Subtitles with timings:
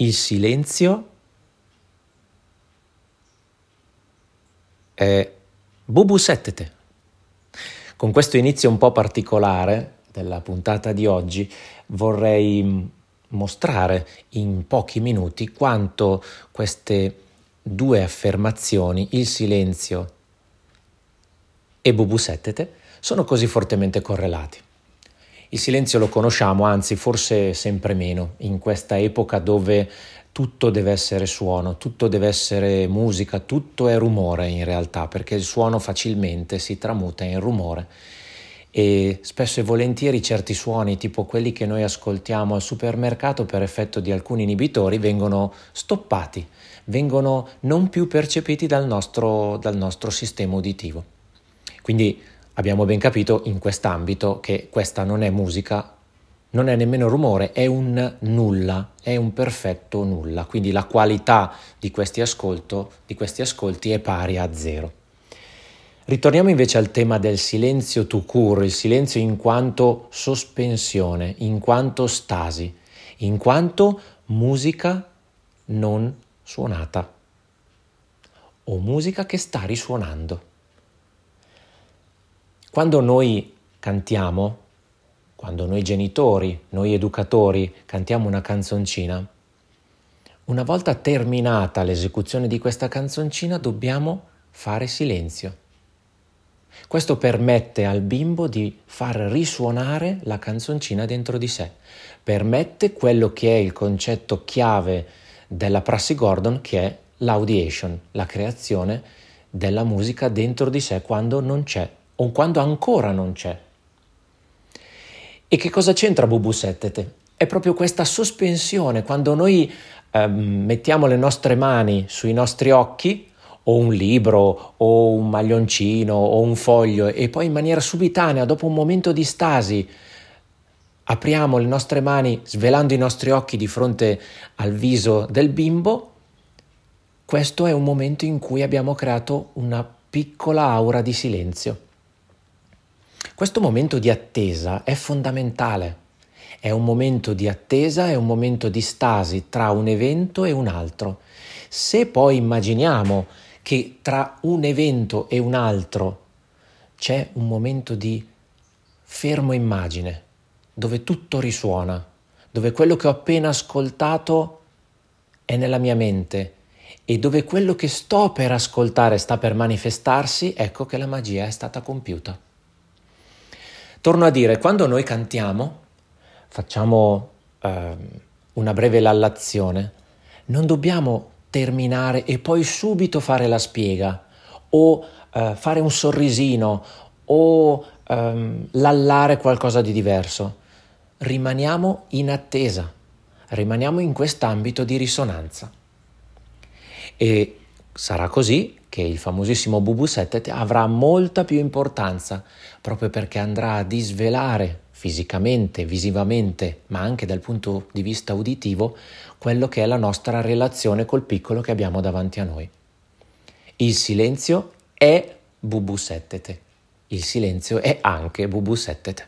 [0.00, 1.08] Il silenzio
[4.94, 5.30] è
[5.84, 6.72] Bubu Settete.
[7.96, 11.52] Con questo inizio un po' particolare della puntata di oggi
[11.88, 12.90] vorrei
[13.28, 17.24] mostrare in pochi minuti quanto queste
[17.60, 20.12] due affermazioni, il silenzio
[21.82, 24.60] e Bubu Settete, sono così fortemente correlati.
[25.52, 29.90] Il silenzio lo conosciamo, anzi forse sempre meno, in questa epoca dove
[30.30, 35.42] tutto deve essere suono, tutto deve essere musica, tutto è rumore in realtà, perché il
[35.42, 37.88] suono facilmente si tramuta in rumore
[38.70, 43.98] e spesso e volentieri certi suoni, tipo quelli che noi ascoltiamo al supermercato per effetto
[43.98, 46.46] di alcuni inibitori, vengono stoppati,
[46.84, 51.02] vengono non più percepiti dal nostro, dal nostro sistema uditivo.
[51.82, 52.22] Quindi
[52.54, 55.94] abbiamo ben capito in quest'ambito che questa non è musica,
[56.50, 60.44] non è nemmeno rumore, è un nulla, è un perfetto nulla.
[60.44, 64.92] Quindi la qualità di questi, ascolto, di questi ascolti è pari a zero.
[66.04, 72.08] Ritorniamo invece al tema del silenzio tout court, il silenzio in quanto sospensione, in quanto
[72.08, 72.74] stasi,
[73.18, 75.08] in quanto musica
[75.66, 77.12] non suonata
[78.64, 80.48] o musica che sta risuonando.
[82.70, 84.58] Quando noi cantiamo,
[85.34, 89.26] quando noi genitori, noi educatori cantiamo una canzoncina,
[90.44, 95.56] una volta terminata l'esecuzione di questa canzoncina dobbiamo fare silenzio.
[96.86, 101.72] Questo permette al bimbo di far risuonare la canzoncina dentro di sé,
[102.22, 105.08] permette quello che è il concetto chiave
[105.48, 109.02] della prassi Gordon che è l'audiation, la creazione
[109.50, 113.58] della musica dentro di sé quando non c'è o quando ancora non c'è.
[115.48, 117.14] E che cosa c'entra Bubu Settete?
[117.34, 119.72] È proprio questa sospensione, quando noi
[120.10, 123.28] ehm, mettiamo le nostre mani sui nostri occhi,
[123.62, 128.66] o un libro o un maglioncino o un foglio e poi in maniera subitanea, dopo
[128.66, 129.86] un momento di stasi,
[131.04, 134.20] apriamo le nostre mani svelando i nostri occhi di fronte
[134.56, 136.10] al viso del bimbo,
[137.24, 141.88] questo è un momento in cui abbiamo creato una piccola aura di silenzio.
[143.40, 145.96] Questo momento di attesa è fondamentale.
[146.60, 150.66] È un momento di attesa, è un momento di stasi tra un evento e un
[150.66, 151.20] altro.
[151.66, 153.28] Se poi immaginiamo
[153.62, 156.24] che tra un evento e un altro
[156.98, 158.22] c'è un momento di
[159.00, 160.22] fermo immagine,
[160.74, 162.06] dove tutto risuona,
[162.50, 164.60] dove quello che ho appena ascoltato
[165.46, 166.56] è nella mia mente
[167.06, 171.50] e dove quello che sto per ascoltare sta per manifestarsi, ecco che la magia è
[171.50, 172.48] stata compiuta.
[174.00, 175.80] Torno a dire, quando noi cantiamo,
[176.48, 177.28] facciamo
[177.60, 177.96] eh,
[178.54, 179.92] una breve lallazione,
[180.46, 184.24] non dobbiamo terminare e poi subito fare la spiega
[184.70, 186.84] o eh, fare un sorrisino
[187.26, 190.56] o ehm, lallare qualcosa di diverso.
[191.18, 192.90] Rimaniamo in attesa,
[193.48, 195.70] rimaniamo in quest'ambito di risonanza.
[197.18, 197.58] E
[197.92, 202.44] sarà così che il famosissimo Bubu Settet avrà molta più importanza
[202.82, 208.94] proprio perché andrà a disvelare fisicamente, visivamente, ma anche dal punto di vista uditivo,
[209.38, 212.68] quello che è la nostra relazione col piccolo che abbiamo davanti a noi.
[213.76, 216.60] Il silenzio è bubu settete.
[217.06, 219.26] Il silenzio è anche bubu settete.